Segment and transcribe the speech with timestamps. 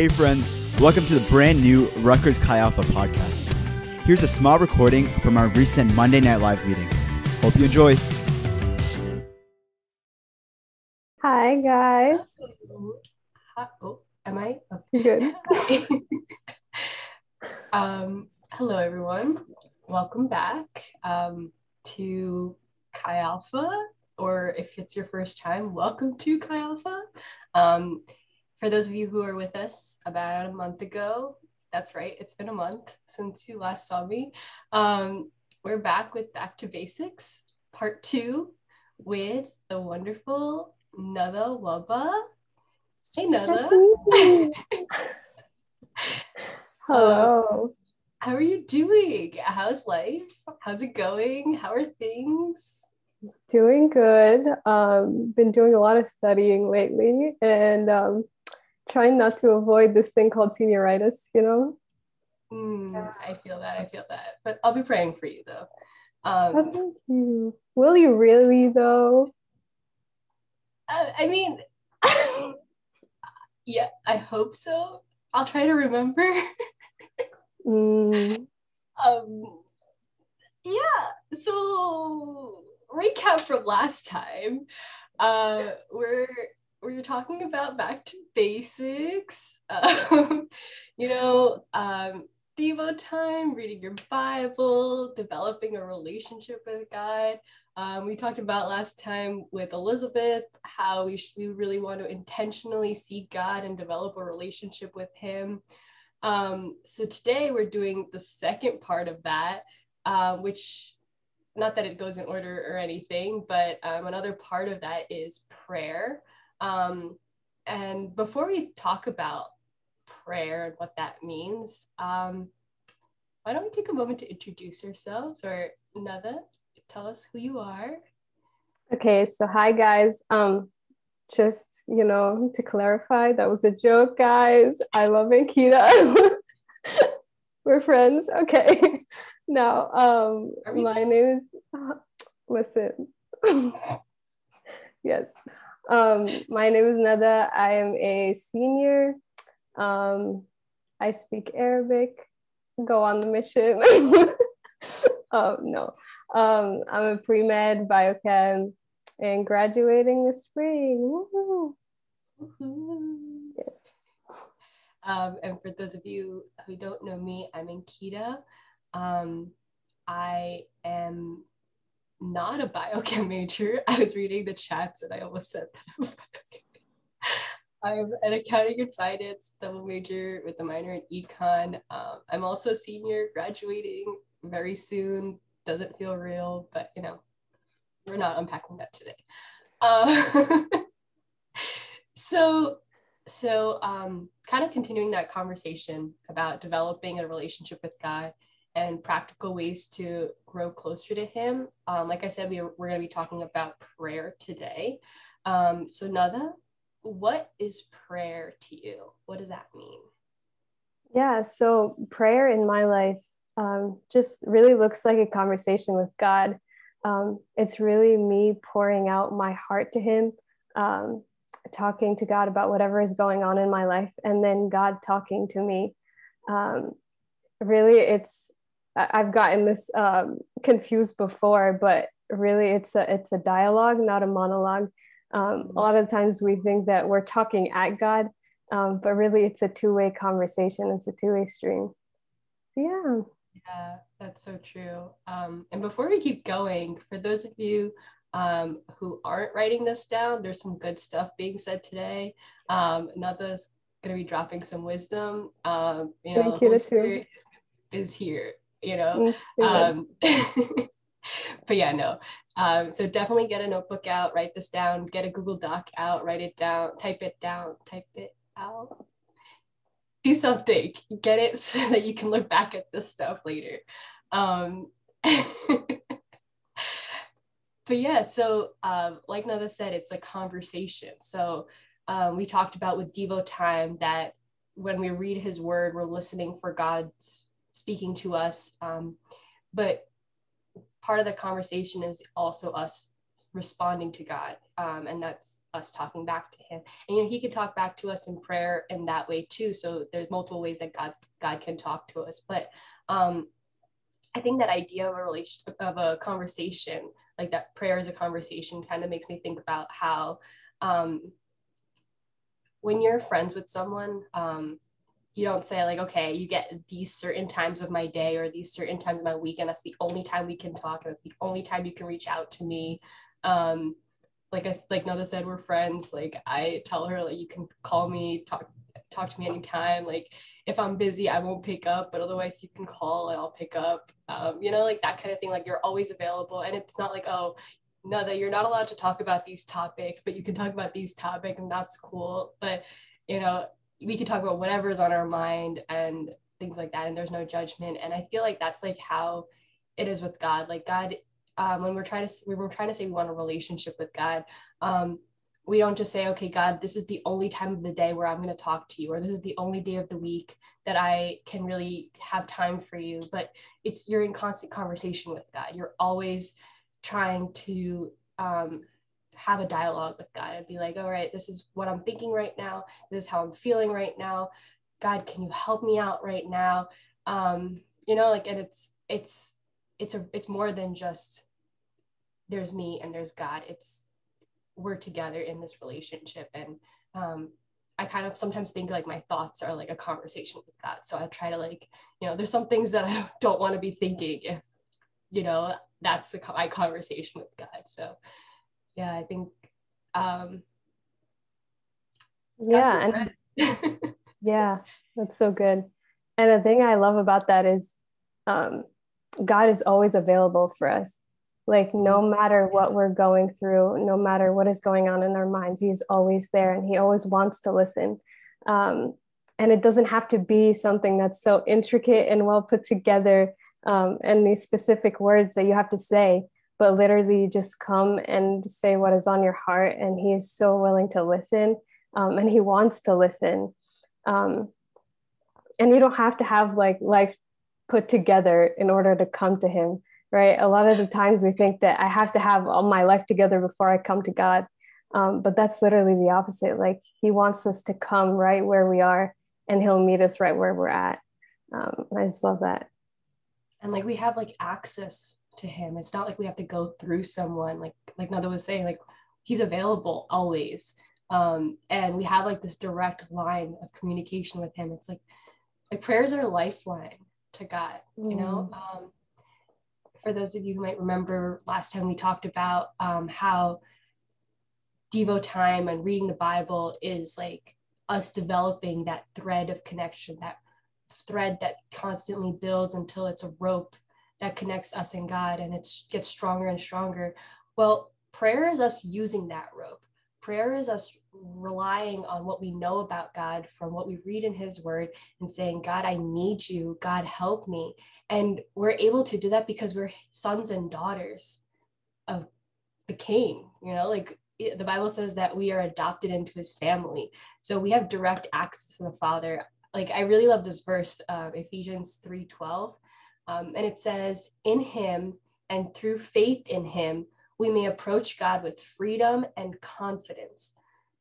[0.00, 3.52] Hey, friends, welcome to the brand new Rutgers Chi Alpha podcast.
[4.04, 6.88] Here's a small recording from our recent Monday Night Live meeting.
[7.42, 7.94] Hope you enjoy.
[11.20, 12.34] Hi, guys.
[13.54, 14.60] Hi, oh, am I?
[14.90, 15.34] Good.
[17.74, 19.44] um, hello, everyone.
[19.86, 21.52] Welcome back um,
[21.96, 22.56] to
[22.94, 23.68] Chi Alpha,
[24.16, 27.02] or if it's your first time, welcome to Chi Alpha.
[27.54, 28.00] Um,
[28.60, 31.36] for those of you who are with us about a month ago,
[31.72, 34.32] that's right, it's been a month since you last saw me.
[34.70, 35.30] Um,
[35.64, 38.50] we're back with Back to Basics, part two,
[38.98, 42.12] with the wonderful Nada Waba.
[43.16, 43.70] Hey, Nada.
[46.86, 47.74] Hello.
[48.18, 49.32] How are you doing?
[49.42, 50.30] How's life?
[50.58, 51.54] How's it going?
[51.54, 52.82] How are things?
[53.48, 54.46] Doing good.
[54.66, 58.24] Um, been doing a lot of studying lately and um,
[58.90, 61.76] trying not to avoid this thing called senioritis, you know?
[62.52, 63.78] Mm, I feel that.
[63.78, 64.38] I feel that.
[64.44, 65.66] But I'll be praying for you though.
[66.24, 67.56] Um, Oh, thank you.
[67.74, 69.32] Will you really, though?
[70.88, 71.60] uh, I mean,
[73.66, 75.02] yeah, I hope so.
[75.32, 76.26] I'll try to remember.
[77.66, 78.46] Mm,
[79.06, 79.60] um,
[80.64, 80.82] yeah.
[81.32, 84.66] So recap from last time.
[85.18, 86.26] Uh, we're
[86.82, 89.58] we were talking about back to basics.
[89.70, 90.48] Um,
[90.96, 92.24] you know, um,
[92.58, 97.38] Devo time, reading your Bible, developing a relationship with God.
[97.76, 102.94] Um, we talked about last time with Elizabeth how we, we really want to intentionally
[102.94, 105.62] seek God and develop a relationship with Him.
[106.22, 109.62] Um, so today we're doing the second part of that,
[110.04, 110.94] uh, which
[111.56, 115.42] not that it goes in order or anything, but um, another part of that is
[115.66, 116.22] prayer.
[116.60, 117.18] Um,
[117.66, 119.46] and before we talk about
[120.24, 122.48] prayer and what that means, um,
[123.42, 126.40] why don't we take a moment to introduce ourselves or Nada,
[126.88, 127.96] tell us who you are.
[128.92, 130.24] okay, so hi, guys.
[130.30, 130.68] Um,
[131.34, 134.82] just, you know, to clarify, that was a joke, guys.
[134.92, 136.36] I love Ankita.
[137.64, 138.28] We're friends.
[138.28, 139.00] Okay.
[139.52, 141.42] Now, um, my name is,
[142.48, 143.08] listen.
[145.02, 145.34] yes.
[145.88, 147.50] Um, my name is Nada.
[147.54, 149.14] I am a senior.
[149.76, 150.44] Um,
[151.00, 152.28] I speak Arabic.
[152.84, 153.80] Go on the mission.
[155.32, 155.94] oh, no.
[156.34, 158.72] Um, I'm a pre med biochem
[159.18, 161.22] and graduating this spring.
[163.58, 163.92] Yes.
[165.02, 168.38] Um, and for those of you who don't know me, I'm Ankita.
[168.92, 169.50] Um,
[170.06, 171.44] I am
[172.20, 173.80] not a biochem major.
[173.88, 175.66] I was reading the chats and I almost said
[175.98, 176.14] that.
[177.82, 181.80] I'm an accounting and finance double major with a minor in econ.
[181.90, 185.38] Um, I'm also a senior, graduating very soon.
[185.66, 187.22] Doesn't feel real, but you know,
[188.06, 189.14] we're not unpacking that today.
[189.80, 190.64] Uh,
[192.14, 192.76] so
[193.26, 198.32] so um, kind of continuing that conversation about developing a relationship with god
[198.74, 203.00] and practical ways to grow closer to him um, like i said we we're going
[203.00, 204.98] to be talking about prayer today
[205.44, 206.52] um, so nada
[207.02, 210.00] what is prayer to you what does that mean
[211.14, 213.24] Yeah, so prayer in my life
[213.56, 216.58] um, just really looks like a conversation with God.
[217.04, 220.32] Um, it's really me pouring out my heart to Him,
[220.76, 221.24] um,
[221.74, 225.48] talking to God about whatever is going on in my life, and then God talking
[225.50, 225.94] to me.
[226.48, 226.92] Um,
[227.60, 228.50] really, it's
[228.96, 234.26] I've gotten this um, confused before, but really, it's a it's a dialogue, not a
[234.26, 234.88] monologue.
[235.32, 238.30] Um, a lot of times we think that we're talking at God,
[238.72, 241.90] um, but really it's a two-way conversation it's a two-way stream
[242.74, 243.22] so yeah
[243.66, 245.10] Yeah, that's so true.
[245.26, 247.92] Um, and before we keep going, for those of you
[248.32, 252.34] um, who aren't writing this down, there's some good stuff being said today.
[252.68, 253.70] Um, Nada's
[254.04, 255.50] going to be dropping some wisdom.
[255.64, 256.78] Um, you know, Thank you, Holy.
[256.78, 257.26] Spirit
[257.92, 259.34] is, is here, you know.
[259.58, 260.06] Mm, Um,
[261.66, 262.18] but yeah, no.
[262.56, 266.24] Um, so definitely get a notebook out, write this down, get a Google Doc out,
[266.24, 269.04] write it down, type it down, type it out.
[270.22, 270.92] Do something,
[271.22, 273.78] get it so that you can look back at this stuff later.
[274.32, 274.90] Um,
[275.24, 275.98] but
[277.88, 281.14] yeah, so um, like Nada said, it's a conversation.
[281.20, 281.68] So
[282.08, 284.34] um, we talked about with Devo time that
[284.74, 287.46] when we read his word, we're listening for God's
[287.80, 288.72] speaking to us.
[288.80, 289.16] Um,
[289.74, 290.08] but
[291.02, 293.08] part of the conversation is also us
[293.54, 294.56] responding to God.
[294.78, 297.96] Um, and that's us talking back to him and you know he can talk back
[297.96, 301.60] to us in prayer in that way too so there's multiple ways that god's god
[301.60, 302.70] can talk to us but
[303.08, 303.46] um
[304.34, 307.02] i think that idea of a relation of a conversation
[307.38, 310.38] like that prayer is a conversation kind of makes me think about how
[310.82, 311.20] um
[312.80, 314.78] when you're friends with someone um
[315.34, 318.72] you don't say like okay you get these certain times of my day or these
[318.72, 321.24] certain times of my week and that's the only time we can talk and that's
[321.24, 323.00] the only time you can reach out to me
[323.44, 323.94] um
[324.52, 326.12] like I like Nada said, we're friends.
[326.12, 328.68] Like I tell her like you can call me, talk
[329.10, 330.04] talk to me anytime.
[330.04, 330.32] Like
[330.66, 333.76] if I'm busy, I won't pick up, but otherwise you can call and I'll pick
[333.76, 334.12] up.
[334.28, 335.50] Um, you know, like that kind of thing.
[335.50, 336.60] Like you're always available.
[336.60, 337.56] And it's not like, oh,
[338.04, 340.94] no, that you're not allowed to talk about these topics, but you can talk about
[340.94, 342.54] these topics and that's cool.
[342.60, 342.84] But
[343.28, 343.66] you know,
[344.04, 347.06] we can talk about whatever's on our mind and things like that.
[347.06, 347.98] And there's no judgment.
[348.02, 349.46] And I feel like that's like how
[349.96, 350.68] it is with God.
[350.68, 351.16] Like God
[351.60, 354.44] um, when we're trying to we're trying to say we want a relationship with God,
[354.80, 355.18] um,
[355.66, 358.26] we don't just say, okay, God, this is the only time of the day where
[358.26, 360.56] I'm going to talk to you, or this is the only day of the week
[360.86, 363.20] that I can really have time for you.
[363.30, 363.54] But
[363.84, 365.74] it's you're in constant conversation with God.
[365.74, 366.54] You're always
[367.02, 368.80] trying to um,
[369.46, 372.30] have a dialogue with God and be like, all right, this is what I'm thinking
[372.30, 372.84] right now.
[373.10, 374.50] This is how I'm feeling right now.
[375.00, 376.88] God, can you help me out right now?
[377.26, 379.56] Um, you know, like, and it's it's
[379.98, 381.44] it's a it's more than just
[382.48, 383.62] there's me and there's God.
[383.68, 384.04] It's
[384.76, 386.48] we're together in this relationship.
[386.54, 386.76] And
[387.14, 387.50] um,
[387.98, 390.98] I kind of sometimes think like my thoughts are like a conversation with God.
[391.02, 391.88] So I try to like,
[392.20, 394.60] you know, there's some things that I don't want to be thinking if,
[395.30, 397.84] you know, that's a, my conversation with God.
[397.86, 398.16] So
[399.00, 399.48] yeah, I think.
[400.14, 400.62] Um,
[402.58, 403.30] yeah.
[403.56, 403.94] And,
[404.42, 404.78] yeah,
[405.16, 405.84] that's so good.
[406.36, 407.96] And the thing I love about that is
[408.46, 408.84] um,
[409.42, 411.18] God is always available for us.
[411.66, 412.30] Like, no mm-hmm.
[412.30, 416.02] matter what we're going through, no matter what is going on in our minds, He's
[416.10, 418.20] always there and He always wants to listen.
[418.66, 419.14] Um,
[419.58, 423.54] and it doesn't have to be something that's so intricate and well put together
[423.86, 426.44] um, and these specific words that you have to say,
[426.80, 429.96] but literally just come and say what is on your heart.
[429.96, 431.76] And He is so willing to listen
[432.16, 433.72] um, and He wants to listen.
[434.26, 434.70] Um,
[435.78, 437.36] and you don't have to have like life
[437.88, 440.58] put together in order to come to Him right?
[440.58, 443.26] A lot of the times we think that I have to have all my life
[443.26, 444.66] together before I come to God.
[445.12, 446.78] Um, but that's literally the opposite.
[446.78, 449.34] Like He wants us to come right where we are
[449.68, 451.18] and He'll meet us right where we're at.
[451.74, 452.88] Um, I just love that.
[453.82, 455.96] And like we have like access to Him.
[455.96, 457.80] It's not like we have to go through someone.
[457.80, 459.00] Like like Nada was saying, like
[459.42, 460.94] He's available always.
[461.30, 464.92] Um, and we have like this direct line of communication with Him.
[464.92, 465.20] It's like
[465.90, 467.18] like prayers are a lifeline
[467.54, 468.70] to God, you know.
[468.72, 468.76] Mm.
[468.76, 469.12] Um,
[470.22, 473.80] for those of you who might remember last time we talked about um, how
[475.14, 477.74] Devo time and reading the Bible is like
[478.08, 480.58] us developing that thread of connection, that
[481.26, 483.96] thread that constantly builds until it's a rope
[484.40, 487.34] that connects us and God and it gets stronger and stronger.
[487.76, 490.00] Well, prayer is us using that rope.
[490.40, 494.54] Prayer is us relying on what we know about God from what we read in
[494.54, 495.10] His Word
[495.40, 496.98] and saying, God, I need you.
[497.02, 497.94] God, help me.
[498.30, 501.60] And we're able to do that because we're sons and daughters
[502.26, 502.46] of
[503.06, 503.68] the King.
[503.82, 507.30] You know, like the Bible says that we are adopted into His family.
[507.60, 509.64] So we have direct access to the Father.
[509.92, 512.96] Like I really love this verse, uh, Ephesians three twelve,
[513.50, 515.34] um, and it says, "In Him
[515.68, 517.26] and through faith in Him."
[517.58, 520.72] We may approach God with freedom and confidence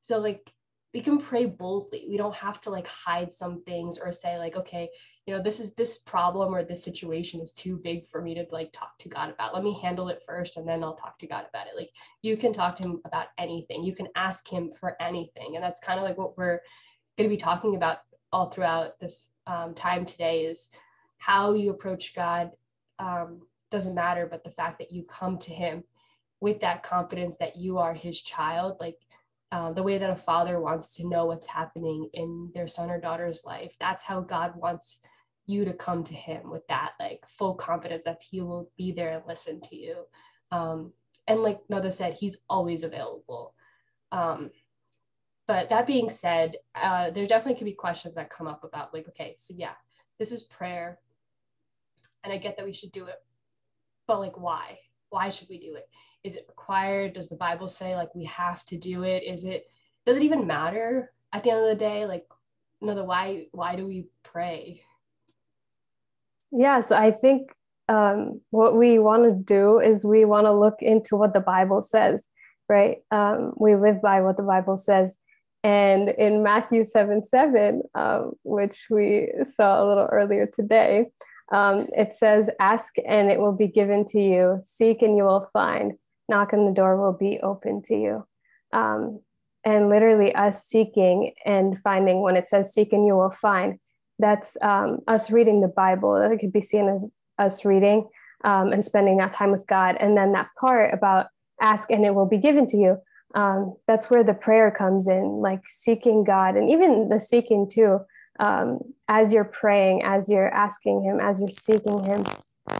[0.01, 0.53] so like
[0.93, 2.07] we can pray boldly.
[2.09, 4.89] We don't have to like hide some things or say like, okay,
[5.27, 8.47] you know, this is this problem or this situation is too big for me to
[8.49, 9.53] like talk to God about.
[9.53, 11.77] Let me handle it first and then I'll talk to God about it.
[11.77, 11.91] Like
[12.23, 13.83] you can talk to him about anything.
[13.83, 15.55] You can ask him for anything.
[15.55, 16.61] And that's kind of like what we're
[17.17, 17.99] going to be talking about
[18.31, 20.69] all throughout this um, time today is
[21.19, 22.51] how you approach God
[22.97, 25.83] um, doesn't matter, but the fact that you come to him
[26.41, 28.97] with that confidence that you are his child, like
[29.51, 32.99] uh, the way that a father wants to know what's happening in their son or
[32.99, 33.73] daughter's life.
[33.79, 34.99] That's how God wants
[35.47, 39.11] you to come to Him with that like full confidence that He will be there
[39.11, 39.95] and listen to you.
[40.51, 40.93] Um,
[41.27, 43.55] and like Nada said, He's always available.
[44.11, 44.51] Um,
[45.47, 49.07] but that being said, uh, there definitely could be questions that come up about like,
[49.07, 49.73] okay, so yeah,
[50.19, 50.99] this is prayer,
[52.23, 53.15] and I get that we should do it,
[54.07, 54.79] but like, why?
[55.09, 55.87] Why should we do it?
[56.21, 59.63] is it required does the bible say like we have to do it is it
[60.05, 62.25] does it even matter at the end of the day like
[62.81, 64.81] no the why why do we pray
[66.51, 67.53] yeah so i think
[67.87, 71.81] um, what we want to do is we want to look into what the bible
[71.81, 72.29] says
[72.69, 72.99] right?
[73.11, 75.19] Um, we live by what the Bible says.
[75.63, 81.07] And in Matthew 7 7, um, which we saw a little earlier today,
[81.51, 85.49] um, it says, Ask and it will be given to you, seek and you will
[85.51, 85.93] find,
[86.27, 88.27] knock and the door will be open to you.
[88.71, 89.21] Um,
[89.65, 93.79] and literally, us seeking and finding, when it says seek and you will find,
[94.19, 96.15] that's um, us reading the Bible.
[96.15, 98.07] That could be seen as us reading
[98.43, 99.95] um, and spending that time with God.
[99.99, 101.27] And then that part about
[101.61, 102.97] ask and it will be given to you.
[103.35, 107.99] Um, that's where the prayer comes in, like seeking God and even the seeking too.
[108.39, 112.23] Um, as you're praying, as you're asking Him, as you're seeking Him,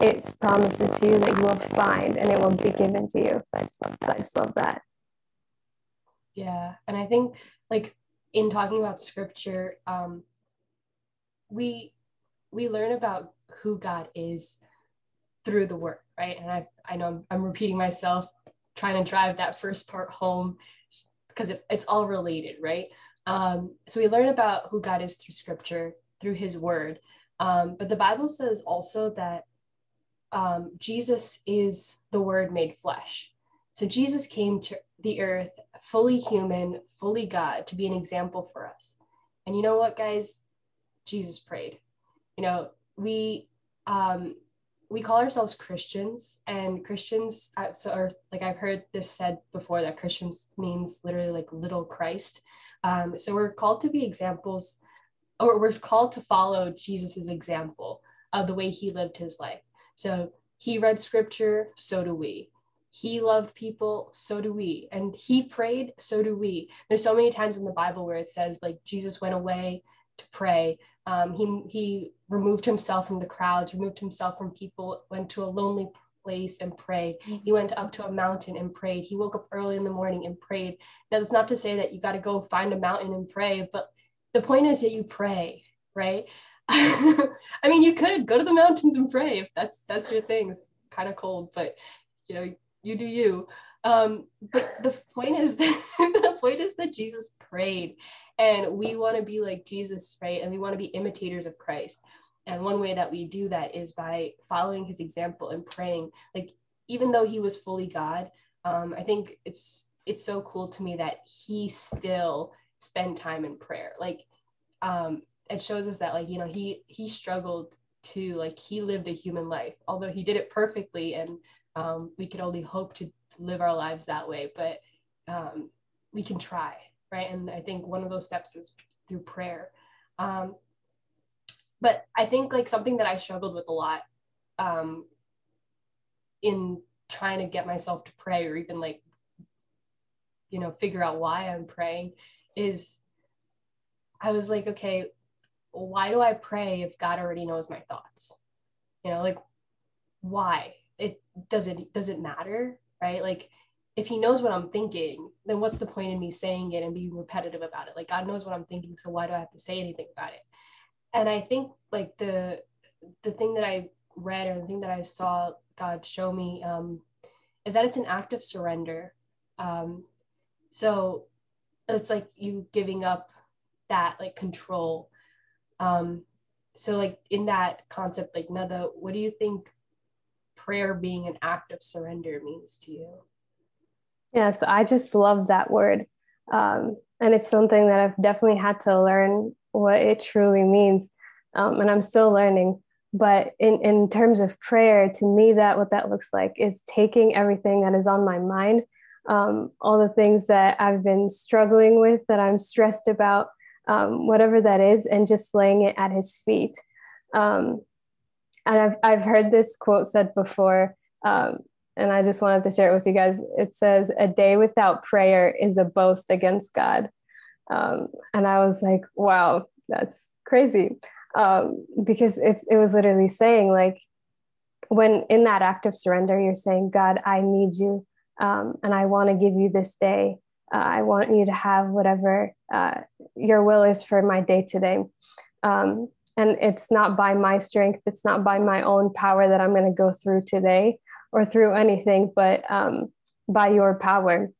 [0.00, 3.42] it promises to you that you will find and it will be given to you.
[3.54, 4.10] I just love that.
[4.10, 4.82] I just love that.
[6.34, 6.74] Yeah.
[6.86, 7.34] And I think,
[7.68, 7.94] like,
[8.32, 10.22] in talking about scripture, um,
[11.50, 11.92] we
[12.52, 14.56] we learn about who God is
[15.44, 16.38] through the word, right?
[16.40, 18.26] And I I know I'm, I'm repeating myself,
[18.76, 20.56] trying to drive that first part home
[21.28, 22.86] because it, it's all related, right?
[23.26, 27.00] Um, so we learn about who God is through scripture, through his word.
[27.38, 29.44] Um, but the Bible says also that
[30.32, 33.30] um, Jesus is the word made flesh.
[33.74, 35.50] So Jesus came to the earth
[35.80, 38.94] fully human, fully God to be an example for us.
[39.46, 40.38] And you know what, guys?
[41.06, 41.78] Jesus prayed.
[42.36, 43.48] You know, we
[43.86, 44.36] um,
[44.90, 49.82] we call ourselves Christians, and Christians, uh, so or like I've heard this said before
[49.82, 52.40] that Christians means literally like little Christ.
[52.84, 54.78] Um, so we're called to be examples,
[55.38, 58.00] or we're called to follow Jesus's example
[58.32, 59.60] of the way he lived his life.
[59.94, 62.50] So he read scripture, so do we.
[62.90, 64.88] He loved people, so do we.
[64.92, 66.70] And he prayed, so do we.
[66.88, 69.84] There's so many times in the Bible where it says like Jesus went away
[70.18, 70.78] to pray.
[71.06, 75.44] Um, he he removed himself from the crowds, removed himself from people, went to a
[75.44, 75.88] lonely
[76.22, 77.16] place and prayed.
[77.22, 77.44] Mm-hmm.
[77.44, 79.04] He went up to a mountain and prayed.
[79.04, 80.78] He woke up early in the morning and prayed.
[81.10, 83.68] Now, that's not to say that you got to go find a mountain and pray,
[83.72, 83.90] but
[84.32, 86.26] the point is that you pray, right?
[86.68, 87.28] I
[87.66, 90.50] mean, you could go to the mountains and pray if that's that's your thing.
[90.50, 91.74] It's kind of cold, but
[92.28, 93.48] you know, you do you.
[93.82, 97.96] Um, but the point is that the point is that Jesus prayed,
[98.38, 100.42] and we want to be like Jesus, right?
[100.42, 102.00] And we want to be imitators of Christ.
[102.46, 106.10] And one way that we do that is by following his example and praying.
[106.34, 106.54] Like
[106.88, 108.30] even though he was fully God,
[108.64, 113.56] um, I think it's it's so cool to me that he still spent time in
[113.56, 113.92] prayer.
[114.00, 114.26] Like
[114.82, 119.08] um, it shows us that like you know he he struggled to like he lived
[119.08, 121.30] a human life, although he did it perfectly, and
[121.76, 124.50] um, we could only hope to live our lives that way.
[124.56, 124.80] But
[125.28, 125.70] um,
[126.12, 126.74] we can try,
[127.12, 127.30] right?
[127.30, 128.72] And I think one of those steps is
[129.08, 129.70] through prayer.
[130.18, 130.56] Um,
[131.80, 134.02] but I think like something that I struggled with a lot
[134.58, 135.06] um,
[136.42, 139.02] in trying to get myself to pray or even like,
[140.50, 142.12] you know, figure out why I'm praying
[142.56, 142.98] is
[144.20, 145.06] I was like, okay,
[145.72, 148.38] why do I pray if God already knows my thoughts?
[149.04, 149.38] You know, like
[150.20, 150.74] why?
[150.98, 153.22] It does it does it matter, right?
[153.22, 153.48] Like
[153.96, 156.94] if he knows what I'm thinking, then what's the point in me saying it and
[156.94, 157.94] being repetitive about it?
[157.96, 160.32] Like God knows what I'm thinking, so why do I have to say anything about
[160.32, 160.40] it?
[161.14, 162.62] And i think like the
[163.22, 167.00] the thing that i read or the thing that i saw god show me um,
[167.64, 169.14] is that it's an act of surrender.
[169.58, 170.04] Um,
[170.70, 171.24] so
[171.88, 173.30] it's like you giving up
[173.88, 175.10] that like control.
[175.80, 176.22] Um,
[176.76, 179.72] so like in that concept like nada what do you think
[180.54, 183.08] prayer being an act of surrender means to you?
[184.32, 186.06] Yeah so i just love that word.
[186.52, 191.12] Um, and it's something that i've definitely had to learn what it truly means.
[191.54, 192.80] Um, and I'm still learning.
[193.12, 197.34] But in, in terms of prayer, to me, that what that looks like is taking
[197.34, 198.82] everything that is on my mind,
[199.28, 203.48] um, all the things that I've been struggling with, that I'm stressed about,
[203.88, 206.76] um, whatever that is, and just laying it at his feet.
[207.34, 207.80] Um,
[208.64, 210.94] and I've, I've heard this quote said before,
[211.26, 211.58] um,
[211.96, 213.42] and I just wanted to share it with you guys.
[213.58, 217.10] It says, A day without prayer is a boast against God.
[217.70, 220.96] Um, and I was like, wow, that's crazy.
[221.36, 223.98] Um, because it's, it was literally saying, like,
[224.88, 228.04] when in that act of surrender, you're saying, God, I need you.
[228.40, 230.36] Um, and I want to give you this day.
[230.74, 233.02] Uh, I want you to have whatever uh,
[233.36, 235.04] your will is for my day today.
[235.62, 239.74] Um, and it's not by my strength, it's not by my own power that I'm
[239.74, 240.98] going to go through today
[241.32, 243.12] or through anything, but um,
[243.48, 244.50] by your power.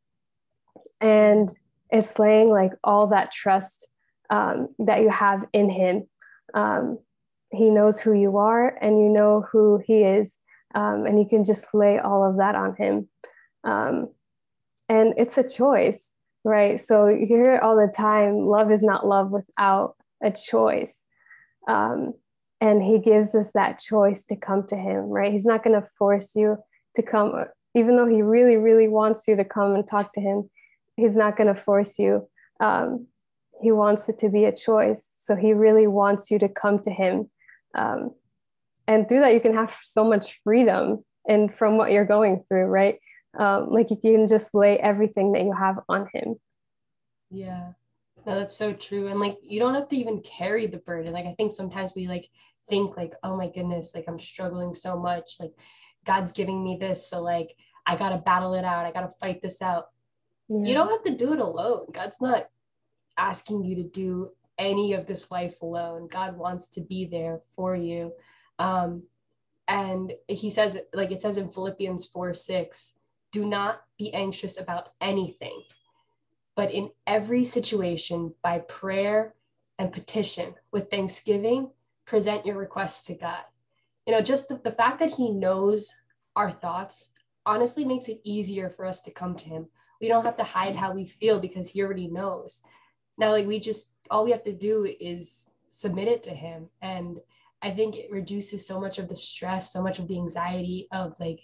[1.00, 1.48] And
[1.92, 3.88] it's laying like all that trust
[4.30, 6.06] um, that you have in him
[6.54, 6.98] um,
[7.52, 10.40] he knows who you are and you know who he is
[10.74, 13.08] um, and you can just lay all of that on him
[13.64, 14.08] um,
[14.90, 16.78] and it's a choice, right?
[16.80, 21.04] So you hear it all the time love is not love without a choice.
[21.68, 22.14] Um,
[22.60, 25.32] and he gives us that choice to come to him, right?
[25.32, 26.58] He's not going to force you
[26.96, 27.44] to come,
[27.74, 30.50] even though he really, really wants you to come and talk to him.
[31.00, 32.28] He's not going to force you.
[32.60, 33.06] Um,
[33.60, 35.12] he wants it to be a choice.
[35.16, 37.30] So he really wants you to come to him.
[37.74, 38.12] Um,
[38.86, 42.64] and through that, you can have so much freedom and from what you're going through,
[42.64, 42.98] right?
[43.38, 46.36] Um, like you can just lay everything that you have on him.
[47.30, 47.72] Yeah.
[48.26, 49.06] No, that's so true.
[49.06, 51.12] And like you don't have to even carry the burden.
[51.12, 52.28] Like I think sometimes we like
[52.68, 55.36] think like, oh my goodness, like I'm struggling so much.
[55.38, 55.52] Like
[56.04, 57.08] God's giving me this.
[57.08, 57.54] So like
[57.86, 58.86] I gotta battle it out.
[58.86, 59.86] I gotta fight this out.
[60.50, 60.68] Yeah.
[60.68, 61.86] You don't have to do it alone.
[61.92, 62.48] God's not
[63.16, 66.08] asking you to do any of this life alone.
[66.08, 68.12] God wants to be there for you.
[68.58, 69.04] Um,
[69.68, 72.96] and he says, like it says in Philippians 4 6,
[73.32, 75.62] do not be anxious about anything,
[76.56, 79.34] but in every situation, by prayer
[79.78, 81.70] and petition with thanksgiving,
[82.04, 83.44] present your requests to God.
[84.06, 85.94] You know, just the, the fact that he knows
[86.34, 87.10] our thoughts
[87.46, 89.68] honestly makes it easier for us to come to him.
[90.00, 92.62] We don't have to hide how we feel because he already knows.
[93.18, 96.68] Now, like we just, all we have to do is submit it to him.
[96.80, 97.18] And
[97.62, 101.18] I think it reduces so much of the stress, so much of the anxiety of
[101.20, 101.40] like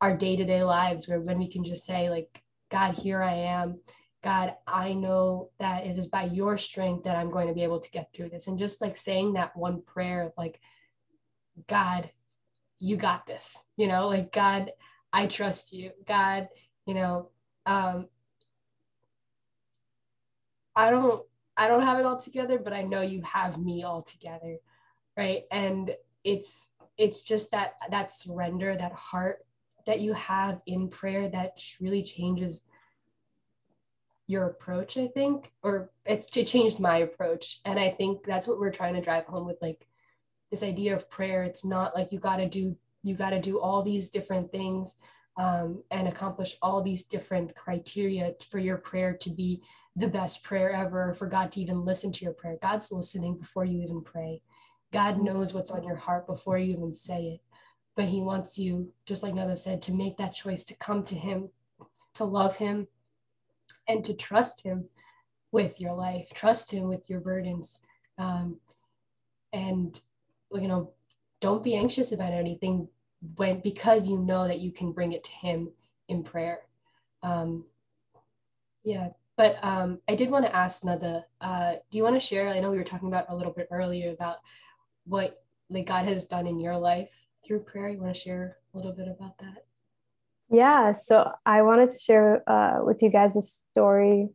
[0.00, 3.34] our day to day lives, where when we can just say, like, God, here I
[3.34, 3.80] am.
[4.22, 7.80] God, I know that it is by your strength that I'm going to be able
[7.80, 8.46] to get through this.
[8.46, 10.60] And just like saying that one prayer, like,
[11.66, 12.10] God,
[12.78, 14.72] you got this, you know, like, God,
[15.12, 15.90] I trust you.
[16.06, 16.48] God,
[16.86, 17.30] you know,
[17.66, 18.06] um,
[20.74, 21.22] I don't,
[21.56, 24.58] I don't have it all together, but I know you have me all together
[25.16, 25.44] right?
[25.50, 29.44] And it's it's just that that surrender that heart
[29.86, 32.64] that you have in prayer that really changes
[34.28, 37.60] your approach i think or it's it changed my approach.
[37.64, 39.86] And i think that's what we're trying to drive home with like
[40.50, 41.44] this idea of prayer.
[41.44, 44.96] It's not like you got to do you got to do all these different things
[45.36, 49.62] um, and accomplish all these different criteria for your prayer to be
[49.96, 53.64] the best prayer ever for god to even listen to your prayer god's listening before
[53.64, 54.40] you even pray
[54.92, 57.40] God knows what's on your heart before you even say it.
[57.96, 61.14] But He wants you, just like Nada said, to make that choice to come to
[61.14, 61.48] Him,
[62.14, 62.86] to love Him,
[63.88, 64.84] and to trust Him
[65.50, 67.80] with your life, trust Him with your burdens.
[68.18, 68.58] Um,
[69.52, 69.98] and,
[70.52, 70.92] you know,
[71.40, 72.88] don't be anxious about anything
[73.36, 75.70] when because you know that you can bring it to Him
[76.08, 76.60] in prayer.
[77.22, 77.64] Um,
[78.84, 82.48] yeah, but um, I did want to ask Nada, uh, do you want to share?
[82.48, 84.38] I know we were talking about a little bit earlier about
[85.04, 87.10] what like God has done in your life
[87.46, 87.88] through prayer.
[87.88, 89.64] You want to share a little bit about that?
[90.50, 94.28] Yeah, so I wanted to share uh, with you guys a story,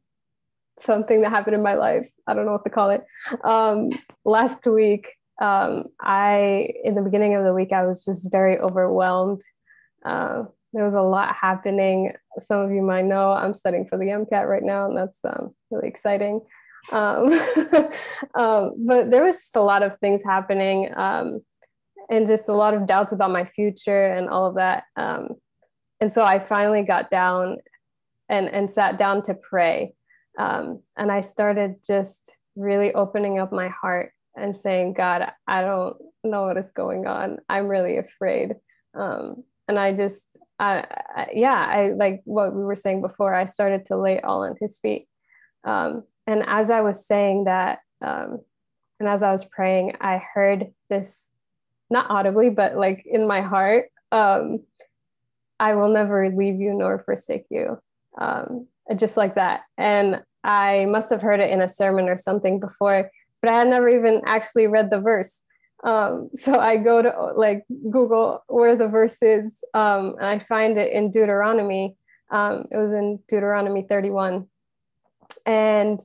[0.77, 2.09] something that happened in my life.
[2.25, 3.03] I don't know what to call it.
[3.43, 3.91] Um,
[4.25, 9.41] last week, um, I in the beginning of the week, I was just very overwhelmed.
[10.05, 12.13] Uh, there was a lot happening.
[12.39, 15.53] Some of you might know I'm studying for the MCAT right now, and that's um,
[15.71, 16.41] really exciting.
[16.91, 17.31] Um,
[18.35, 21.41] um, but there was just a lot of things happening um,
[22.09, 24.83] and just a lot of doubts about my future and all of that.
[24.95, 25.29] Um,
[25.99, 27.57] and so I finally got down
[28.29, 29.93] and, and sat down to pray.
[30.37, 35.97] Um, and I started just really opening up my heart and saying, God, I don't
[36.23, 37.37] know what is going on.
[37.49, 38.55] I'm really afraid.
[38.97, 43.45] Um, and I just, I, I, yeah, I like what we were saying before, I
[43.45, 45.07] started to lay all on his feet.
[45.63, 48.39] Um, and as I was saying that, um,
[48.99, 51.31] and as I was praying, I heard this,
[51.89, 54.61] not audibly, but like in my heart, um,
[55.59, 57.79] I will never leave you nor forsake you.
[58.17, 59.61] Um, just like that.
[59.77, 63.67] And I must have heard it in a sermon or something before, but I had
[63.67, 65.43] never even actually read the verse.
[65.83, 70.77] Um, so I go to like Google where the verse is, um, and I find
[70.77, 71.95] it in Deuteronomy.
[72.31, 74.47] Um, it was in Deuteronomy 31.
[75.45, 75.99] And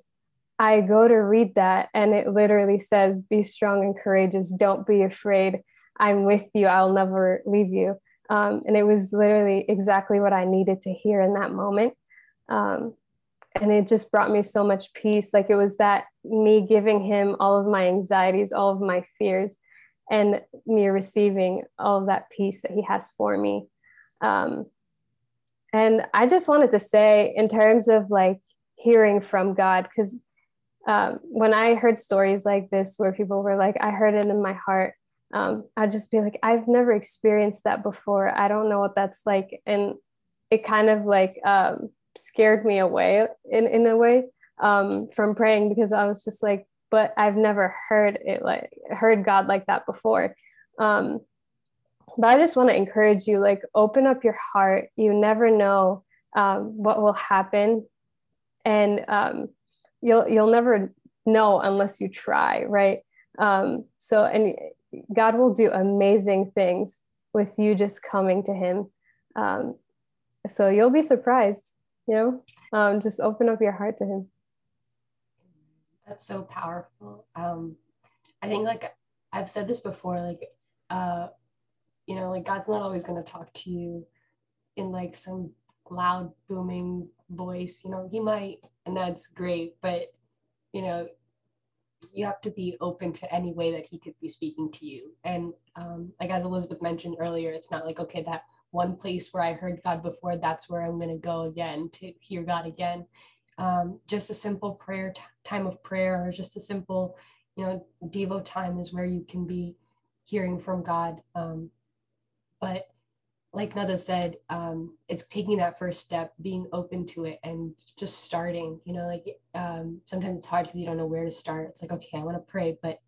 [0.59, 4.55] I go to read that and it literally says, Be strong and courageous.
[4.57, 5.61] Don't be afraid.
[5.99, 6.67] I'm with you.
[6.67, 7.97] I'll never leave you.
[8.31, 11.95] Um, and it was literally exactly what I needed to hear in that moment.
[12.49, 12.95] Um,
[13.61, 15.33] and it just brought me so much peace.
[15.33, 19.59] Like it was that me giving him all of my anxieties, all of my fears,
[20.11, 23.67] and me receiving all of that peace that he has for me.
[24.21, 24.67] Um,
[25.73, 28.41] and I just wanted to say, in terms of like
[28.77, 30.21] hearing from God, because
[30.87, 34.43] um, when I heard stories like this where people were like, I heard it in
[34.43, 34.95] my heart,
[35.33, 38.29] um, I'd just be like, I've never experienced that before.
[38.37, 39.63] I don't know what that's like.
[39.65, 39.95] And
[40.51, 44.25] it kind of like um, scared me away in, in a way
[44.61, 49.25] um, from praying because I was just like, but I've never heard it like heard
[49.25, 50.37] God like that before.
[50.79, 51.21] Um,
[52.19, 54.89] but I just want to encourage you, like, open up your heart.
[54.97, 56.05] You never know
[56.37, 57.87] um, what will happen,
[58.65, 59.49] and um,
[60.01, 60.93] you'll you'll never
[61.25, 62.99] know unless you try, right?
[63.39, 64.55] Um, so, and
[65.15, 67.01] God will do amazing things
[67.33, 68.91] with you just coming to Him.
[69.35, 69.77] Um,
[70.47, 71.73] so you'll be surprised,
[72.07, 72.43] you know.
[72.73, 74.29] Um, just open up your heart to Him.
[76.07, 77.27] That's so powerful.
[77.37, 77.77] Um,
[78.43, 78.93] I think like
[79.33, 80.45] I've said this before, like
[80.91, 81.29] uh,
[82.07, 84.07] you know, like God's not always going to talk to you
[84.77, 85.53] in like some
[85.91, 87.83] loud booming voice.
[87.85, 90.13] You know, He might, and that's great, but
[90.73, 91.09] you know,
[92.13, 95.13] you have to be open to any way that He could be speaking to you.
[95.25, 99.43] And um, like as Elizabeth mentioned earlier, it's not like okay that one place where
[99.43, 103.07] I heard God before, that's where I'm going to go again to hear God again.
[103.59, 107.17] Um, just a simple prayer t- time of prayer or just a simple
[107.55, 109.77] you know devo time is where you can be
[110.25, 111.21] hearing from god.
[111.35, 111.71] Um,
[112.61, 112.89] but
[113.53, 118.25] like nada said um, it's taking that first step being open to it and just
[118.25, 121.69] starting you know like um, sometimes it's hard because you don't know where to start.
[121.69, 122.99] It's like okay i want to pray but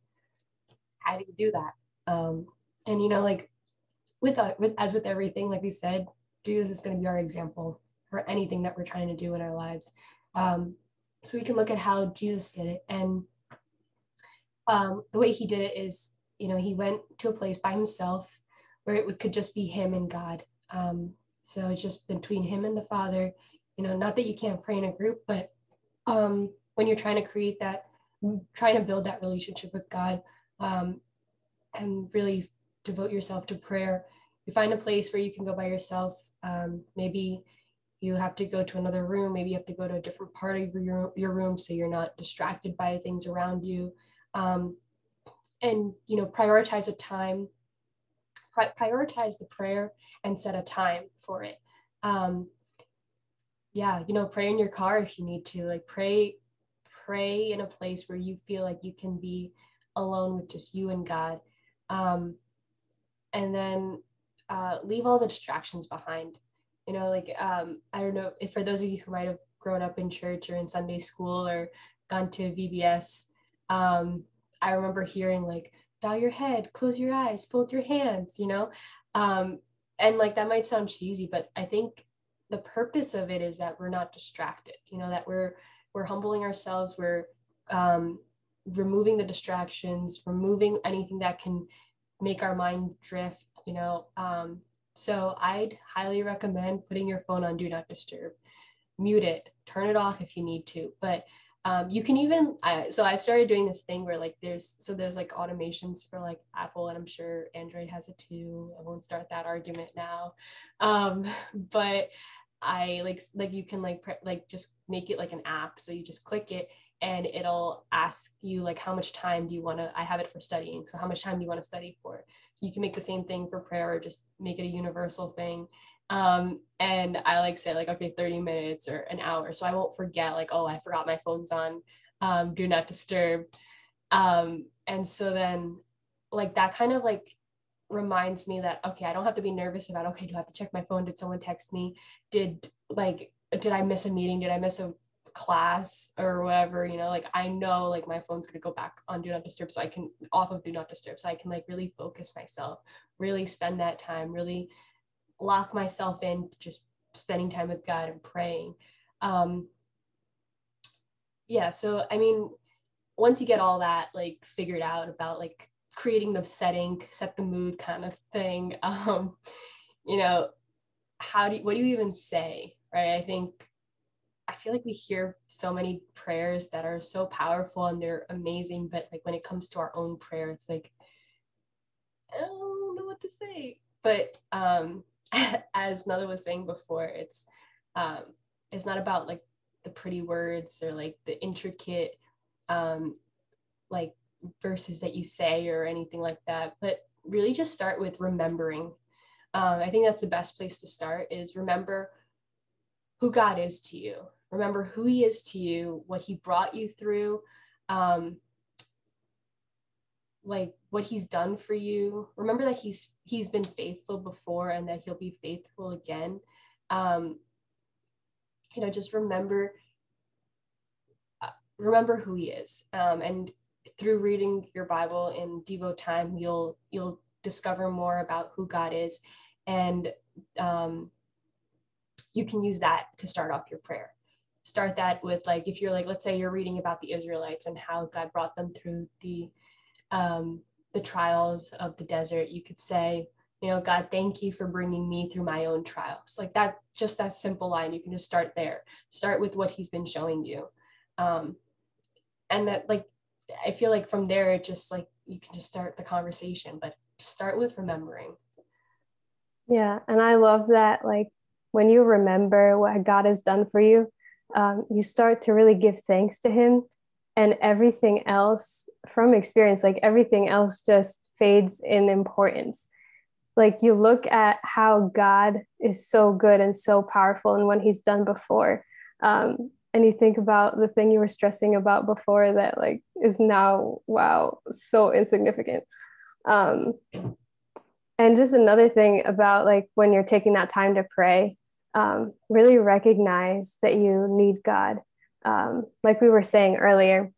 [0.99, 2.13] how do you do that.
[2.13, 2.47] Um,
[2.87, 3.49] and you know like
[4.25, 6.07] with, uh, with as with everything like we said
[6.45, 9.41] jesus is going to be our example for anything that we're trying to do in
[9.41, 9.93] our lives
[10.35, 10.75] um,
[11.25, 12.85] so we can look at how Jesus did it.
[12.89, 13.25] And
[14.69, 17.73] um, the way he did it is, you know, he went to a place by
[17.73, 18.39] himself
[18.85, 20.45] where it would, could just be him and God.
[20.71, 23.33] Um, so it's just between him and the Father,
[23.77, 25.53] you know, not that you can't pray in a group, but
[26.07, 27.87] um, when you're trying to create that,
[28.55, 30.23] trying to build that relationship with God
[30.61, 31.01] um,
[31.75, 32.51] and really
[32.85, 34.05] devote yourself to prayer,
[34.47, 36.19] you find a place where you can go by yourself.
[36.43, 37.43] Um, maybe
[38.01, 39.33] you have to go to another room.
[39.33, 41.89] Maybe you have to go to a different part of your, your room so you're
[41.89, 43.93] not distracted by things around you.
[44.35, 44.77] Um,
[45.65, 47.49] and you know prioritize a time
[48.53, 49.93] pri- prioritize the prayer
[50.23, 51.59] and set a time for it.
[52.03, 52.49] Um,
[53.73, 55.65] yeah you know pray in your car if you need to.
[55.65, 56.37] Like pray
[57.07, 59.53] pray in a place where you feel like you can be
[59.97, 61.41] alone with just you and god.
[61.89, 62.37] Um,
[63.35, 64.03] and then
[64.49, 66.39] uh, leave all the distractions behind.
[66.87, 69.39] You know like um i don't know if for those of you who might have
[69.59, 71.69] grown up in church or in sunday school or
[72.11, 73.25] gone to vbs
[73.71, 74.23] um
[74.61, 78.71] i remember hearing like bow your head close your eyes fold your hands you know?
[79.15, 79.61] Um
[79.99, 82.05] and like that might sound cheesy but i think
[82.51, 85.57] the purpose of it is that we're not distracted you know that we're
[85.95, 87.25] we're humbling ourselves we're
[87.71, 88.19] um
[88.67, 91.67] removing the distractions removing anything that can
[92.21, 94.61] make our mind drift you know um
[94.95, 98.33] so I'd highly recommend putting your phone on do not disturb,
[98.99, 100.93] mute it, turn it off if you need to.
[101.01, 101.27] But
[101.67, 102.57] um, you can even
[102.91, 106.39] so I've started doing this thing where like there's so there's like automations for like
[106.55, 108.73] Apple and I'm sure Android has it too.
[108.79, 110.35] I won't start that argument now,
[110.81, 112.11] um, but
[112.61, 115.81] I like like you can like pre- like just make it like an app.
[115.81, 116.69] So you just click it
[117.03, 120.33] and it'll ask you like how much time do you want to i have it
[120.33, 122.25] for studying so how much time do you want to study for?
[122.55, 125.31] So you can make the same thing for prayer or just make it a universal
[125.31, 125.67] thing.
[126.11, 129.97] Um, and i like say like okay 30 minutes or an hour so i won't
[129.97, 131.81] forget like oh i forgot my phone's on
[132.25, 133.45] um, do not disturb.
[134.11, 135.79] Um, and so then
[136.33, 137.23] like that kind of like
[137.91, 140.47] reminds me that okay i don't have to be nervous about okay do i have
[140.47, 141.05] to check my phone?
[141.05, 141.97] Did someone text me?
[142.31, 144.41] Did like did i miss a meeting?
[144.41, 144.93] Did i miss a
[145.35, 149.21] class or whatever, you know, like I know like my phone's gonna go back on
[149.21, 151.65] do not disturb so I can off of do not disturb so I can like
[151.69, 152.81] really focus myself,
[153.19, 154.69] really spend that time, really
[155.41, 156.83] lock myself in just
[157.15, 158.75] spending time with God and praying.
[159.21, 159.69] Um
[161.49, 162.51] yeah, so I mean
[163.17, 167.43] once you get all that like figured out about like creating the setting, set the
[167.43, 169.37] mood kind of thing, um,
[170.07, 170.49] you know,
[171.19, 173.15] how do you, what do you even say, right?
[173.15, 173.53] I think
[174.55, 178.89] I feel like we hear so many prayers that are so powerful and they're amazing,
[178.89, 180.93] but like when it comes to our own prayer, it's like
[182.33, 183.79] I don't know what to say.
[184.03, 185.05] But um,
[185.75, 187.47] as Nada was saying before, it's
[187.97, 188.23] um,
[188.71, 189.43] it's not about like
[189.83, 192.19] the pretty words or like the intricate
[192.69, 193.15] um,
[193.91, 194.15] like
[194.63, 198.93] verses that you say or anything like that, but really just start with remembering.
[199.53, 202.11] Um, I think that's the best place to start is remember
[203.21, 204.17] who God is to you.
[204.55, 207.43] Remember who He is to you, what He brought you through,
[207.89, 208.37] um,
[210.45, 212.29] like what He's done for you.
[212.37, 216.41] Remember that He's He's been faithful before and that He'll be faithful again.
[216.91, 217.39] Um,
[218.75, 219.73] you know just remember
[221.43, 223.51] uh, remember who he is um, and
[223.99, 229.21] through reading your bible in devo time you'll you'll discover more about who god is
[229.67, 230.13] and
[230.59, 231.11] um,
[232.33, 234.14] you can use that to start off your prayer
[234.65, 237.79] start that with like if you're like let's say you're reading about the israelites and
[237.79, 239.49] how god brought them through the
[240.11, 240.61] um,
[240.93, 243.27] the trials of the desert you could say
[243.61, 246.37] you know god thank you for bringing me through my own trials.
[246.39, 248.83] Like that just that simple line you can just start there.
[249.11, 250.69] Start with what he's been showing you.
[251.19, 251.57] Um,
[252.51, 253.05] and that like
[253.67, 256.95] i feel like from there it just like you can just start the conversation but
[257.19, 258.35] start with remembering.
[259.69, 261.29] Yeah and i love that like
[261.73, 264.11] when you remember what god has done for you
[264.55, 266.83] um, you start to really give thanks to him
[267.37, 272.89] and everything else from experience like everything else just fades in importance.
[273.57, 278.03] Like you look at how god is so good and so powerful and what he's
[278.03, 278.85] done before
[279.23, 283.39] um, and you think about the thing you were stressing about before that like is
[283.39, 285.85] now wow so insignificant.
[286.47, 286.95] Um,
[288.19, 291.57] and just another thing about like when you're taking that time to pray
[291.95, 294.99] um, really recognize that you need God.
[295.45, 297.31] Um, like we were saying earlier,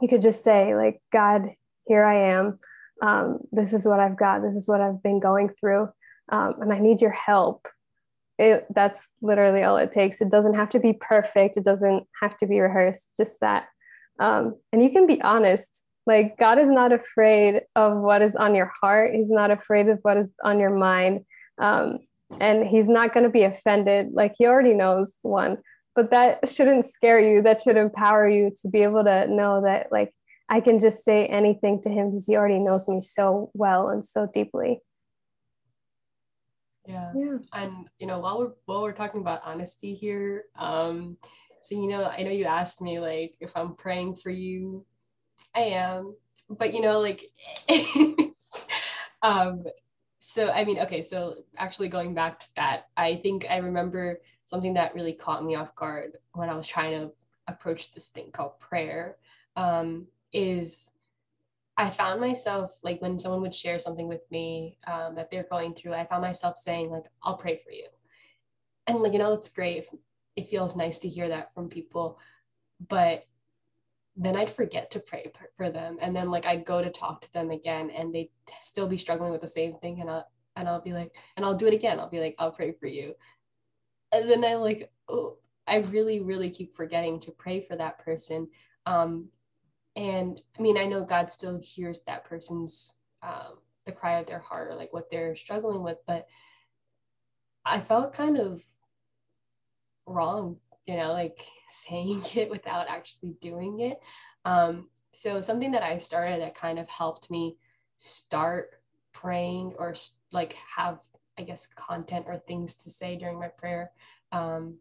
[0.00, 1.50] you could just say, like, God,
[1.86, 2.58] here I am.
[3.02, 4.42] Um, this is what I've got.
[4.42, 5.88] This is what I've been going through.
[6.30, 7.68] Um, and I need your help.
[8.38, 10.20] It, that's literally all it takes.
[10.20, 13.66] It doesn't have to be perfect, it doesn't have to be rehearsed, just that.
[14.18, 15.82] Um, and you can be honest.
[16.06, 19.98] Like, God is not afraid of what is on your heart, He's not afraid of
[20.02, 21.24] what is on your mind.
[21.58, 22.00] Um,
[22.40, 25.58] and he's not going to be offended like he already knows one.
[25.94, 29.90] But that shouldn't scare you that should empower you to be able to know that
[29.90, 30.12] like
[30.48, 34.04] i can just say anything to him because he already knows me so well and
[34.04, 34.80] so deeply.
[36.86, 37.12] Yeah.
[37.16, 37.38] yeah.
[37.52, 41.16] And you know while we're while we're talking about honesty here um
[41.62, 44.84] so you know i know you asked me like if i'm praying for you.
[45.54, 46.14] I am.
[46.48, 47.24] But you know like
[49.22, 49.64] um
[50.28, 54.74] so i mean okay so actually going back to that i think i remember something
[54.74, 57.12] that really caught me off guard when i was trying to
[57.46, 59.18] approach this thing called prayer
[59.54, 60.90] um, is
[61.76, 65.72] i found myself like when someone would share something with me um, that they're going
[65.72, 67.86] through i found myself saying like i'll pray for you.
[68.88, 69.86] And like you know it's great
[70.34, 72.18] it feels nice to hear that from people
[72.88, 73.26] but
[74.16, 75.98] then I'd forget to pray for them.
[76.00, 79.30] And then like I'd go to talk to them again and they'd still be struggling
[79.30, 80.00] with the same thing.
[80.00, 80.26] And I'll,
[80.56, 82.00] and I'll be like, and I'll do it again.
[82.00, 83.14] I'll be like, I'll pray for you.
[84.12, 88.48] And then I like, oh, I really, really keep forgetting to pray for that person.
[88.86, 89.28] Um,
[89.96, 94.40] and I mean, I know God still hears that person's, um, the cry of their
[94.40, 96.26] heart or like what they're struggling with, but
[97.64, 98.62] I felt kind of
[100.06, 104.00] wrong you know, like saying it without actually doing it.
[104.44, 107.56] Um, so something that I started that kind of helped me
[107.98, 108.80] start
[109.12, 109.94] praying or
[110.32, 110.98] like have,
[111.38, 113.90] I guess, content or things to say during my prayer
[114.32, 114.76] um,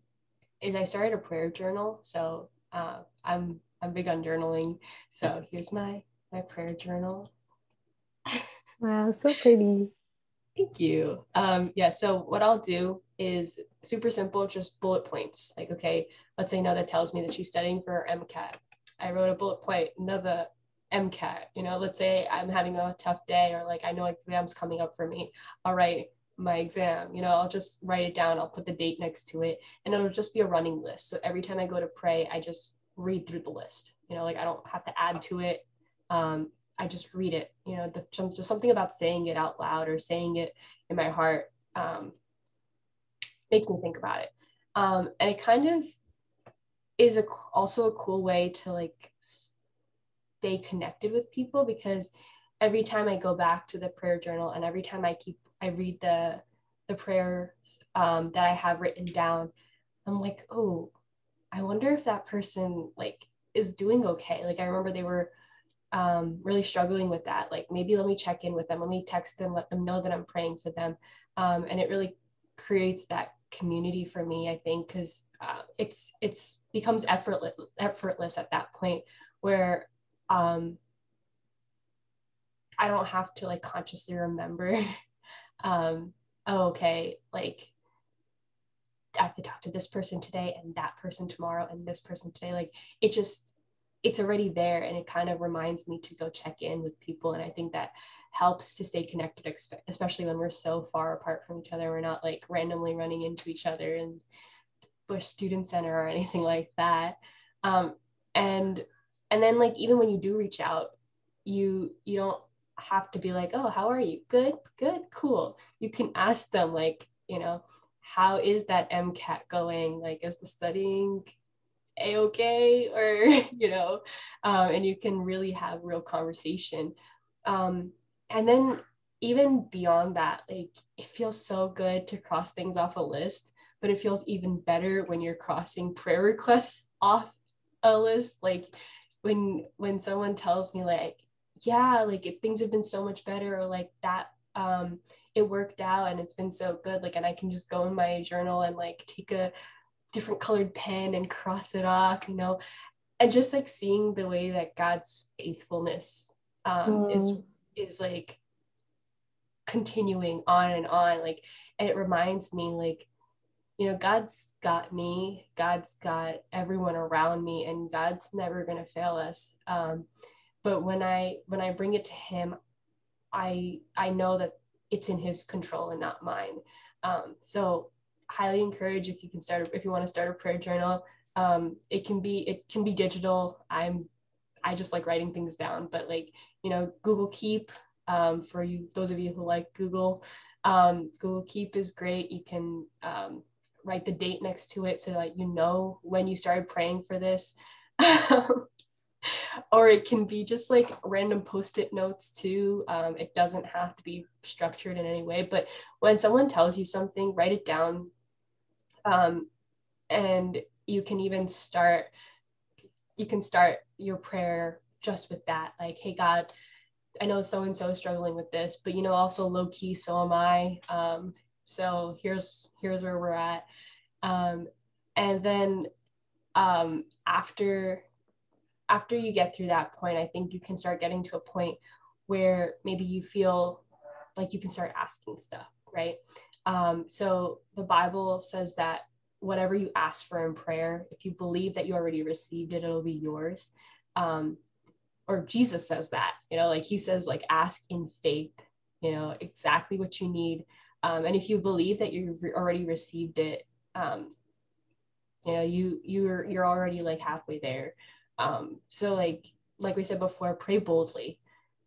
[0.62, 2.02] is I started a prayer journal.
[2.04, 4.80] So uh, I'm I'm big on journaling.
[5.10, 7.32] So here's my my prayer journal.
[8.80, 9.89] wow, so pretty.
[10.58, 11.26] Thank you.
[11.34, 15.54] Um, yeah, so what I'll do is super simple, just bullet points.
[15.58, 18.56] Like, okay, let's say Nada tells me that she's studying for MCAT.
[18.99, 20.47] I wrote a bullet point, Nada
[20.93, 21.45] MCAT.
[21.56, 24.82] You know, let's say I'm having a tough day or like I know exams coming
[24.82, 25.32] up for me.
[25.63, 27.15] I'll write my exam.
[27.15, 28.39] You know, I'll just write it down.
[28.39, 31.10] I'll put the date next to it and it'll just be a running list.
[31.10, 33.93] So every time I go to pray, I just read through the list.
[34.10, 35.65] You know, like I don't have to add to it.
[36.10, 37.54] Um, I just read it.
[37.65, 40.54] You know, the, just something about saying it out loud or saying it
[40.89, 42.12] in my heart um,
[43.52, 44.34] makes me think about it.
[44.76, 45.84] Um, and it kind of
[46.98, 52.12] is a, also a cool way to like stay connected with people because
[52.62, 55.68] every time I go back to the prayer journal and every time I keep I
[55.70, 56.42] read the
[56.88, 57.50] the prayers
[57.96, 59.52] um, that I have written down,
[60.06, 60.92] I'm like, oh,
[61.52, 64.46] I wonder if that person like is doing okay.
[64.46, 65.32] Like I remember they were
[65.92, 67.52] um, really struggling with that.
[67.52, 70.02] Like maybe let me check in with them, let me text them, let them know
[70.02, 70.98] that I'm praying for them,
[71.38, 72.16] um, and it really
[72.58, 74.50] creates that community for me.
[74.50, 79.04] I think because uh, it's it's becomes effortless effortless at that point
[79.42, 79.88] where
[80.30, 80.78] um,
[82.78, 84.80] I don't have to like consciously remember.
[85.64, 86.14] um,
[86.48, 87.68] oh, okay, like
[89.20, 92.32] I have to talk to this person today and that person tomorrow and this person
[92.32, 92.54] today.
[92.54, 93.54] Like it just
[94.06, 97.34] it's already there and it kind of reminds me to go check in with people
[97.34, 97.92] and i think that
[98.38, 99.56] helps to stay connected
[99.88, 103.50] especially when we're so far apart from each other we're not like randomly running into
[103.50, 104.19] each other and
[105.08, 107.17] Busch Student Center or anything like that.
[107.63, 107.95] Um,
[108.34, 108.84] and
[109.32, 110.91] and then like even when you do reach out,
[111.43, 112.41] you you don't
[112.78, 114.21] have to be like, oh, how are you?
[114.30, 115.58] Good, good, cool.
[115.80, 117.63] You can ask them like, you know,
[118.02, 120.00] how is that MCAT going?
[120.00, 121.24] Like, is the studying
[122.00, 122.89] a okay?
[122.93, 123.26] Or
[123.58, 124.02] you know,
[124.43, 126.93] um, and you can really have real conversation.
[127.45, 127.91] Um,
[128.30, 128.80] and then
[129.22, 133.90] even beyond that, like it feels so good to cross things off a list, but
[133.90, 137.30] it feels even better when you're crossing prayer requests off
[137.84, 138.38] a list.
[138.42, 138.76] Like
[139.22, 141.18] when when someone tells me like,
[141.62, 145.00] yeah, like it, things have been so much better, or like that um
[145.34, 147.02] it worked out and it's been so good.
[147.02, 149.52] Like and I can just go in my journal and like take a
[150.14, 152.60] different colored pen and cross it off, you know,
[153.20, 156.32] and just like seeing the way that God's faithfulness
[156.64, 157.18] um, mm.
[157.18, 157.34] is
[157.76, 158.40] is like
[159.68, 161.44] continuing on and on like
[161.80, 163.08] and it reminds me like
[163.78, 168.92] you know god's got me god's got everyone around me and god's never going to
[168.92, 169.58] fail us.
[169.68, 170.06] Um,
[170.64, 172.56] but when i when i bring it to him
[173.34, 174.54] i i know that
[174.92, 176.58] it's in his control and not mine.
[177.04, 177.90] Um, so
[178.28, 181.04] highly encourage if you can start if you want to start a prayer journal.
[181.36, 183.66] Um, it can be it can be digital.
[183.70, 184.06] I'm
[184.65, 187.71] i just like writing things down but like you know google keep
[188.08, 190.23] um, for you those of you who like google
[190.65, 192.32] um, google keep is great.
[192.32, 193.43] You can um,
[193.86, 197.17] write the date next to it so that you know when you started praying for
[197.17, 197.54] this.
[199.71, 202.84] Or it can be just like random post-it notes too.
[202.88, 205.67] Um, it doesn't have to be structured in any way but
[205.99, 208.12] when someone tells you something write it down.
[209.04, 209.47] Um,
[210.10, 212.06] and you can even start
[213.17, 216.52] you can start your prayer just with that like hey god
[217.22, 219.96] I know so and so is struggling with this, but you know, also low key,
[219.96, 220.80] so am I.
[220.90, 221.34] Um,
[221.66, 223.66] so here's here's where we're at.
[224.24, 224.68] Um,
[225.16, 225.84] and then
[226.56, 228.04] um, after
[228.90, 231.78] after you get through that point, I think you can start getting to a point
[232.28, 233.82] where maybe you feel
[234.38, 236.16] like you can start asking stuff, right?
[236.66, 239.02] Um, so the Bible says that
[239.46, 243.02] whatever you ask for in prayer, if you believe that you already received it, it'll
[243.02, 243.72] be yours.
[244.16, 244.58] Um,
[245.28, 248.52] or Jesus says that, you know, like he says, like ask in faith,
[249.02, 250.66] you know, exactly what you need.
[251.04, 254.34] Um, and if you believe that you've already received it, um,
[255.46, 257.94] you know, you you're you're already like halfway there.
[258.40, 259.46] Um, so like
[259.80, 261.38] like we said before, pray boldly.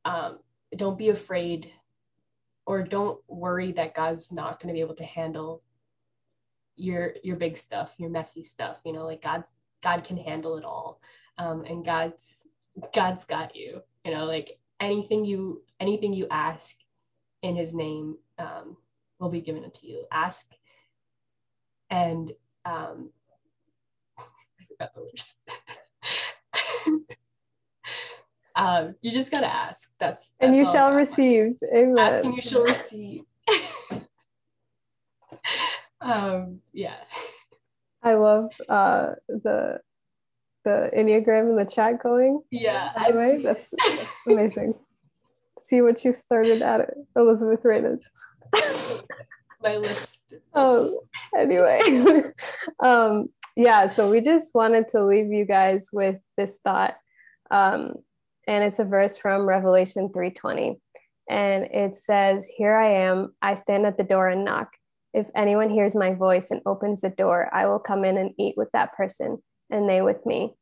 [0.05, 0.38] Um,
[0.77, 1.73] don't be afraid
[2.66, 5.62] or don't worry that God's not going to be able to handle
[6.78, 8.78] your your big stuff, your messy stuff.
[8.84, 9.50] You know, like God's
[9.82, 11.00] God can handle it all.
[11.36, 12.46] Um, and God's
[12.94, 13.82] God's got you.
[14.04, 16.76] You know, like anything you anything you ask
[17.42, 18.76] in His name um,
[19.18, 20.04] will be given to you.
[20.12, 20.50] Ask,
[21.90, 22.32] and
[22.64, 23.10] um,
[24.18, 25.36] I forgot the words.
[28.56, 29.92] um, you just gotta ask.
[29.98, 31.56] That's, that's and you shall receive.
[31.74, 31.98] Amen.
[31.98, 33.22] Ask and you shall receive.
[36.00, 36.96] Um, yeah.
[38.02, 39.80] I love uh, the
[40.64, 42.42] the Enneagram in the chat going.
[42.50, 42.92] Yeah.
[42.96, 44.74] Anyway, that's, that's amazing.
[45.58, 48.04] See what you started at it, Elizabeth Reyes.
[49.62, 50.18] My list.
[50.54, 51.02] Oh,
[51.37, 51.80] anyway.
[52.82, 56.94] um, yeah, so we just wanted to leave you guys with this thought.
[57.50, 57.94] Um,
[58.46, 60.78] and it's a verse from Revelation 3:20.
[61.28, 64.68] And it says, Here I am, I stand at the door and knock.
[65.18, 68.54] If anyone hears my voice and opens the door, I will come in and eat
[68.57, 70.54] with that person and they with me.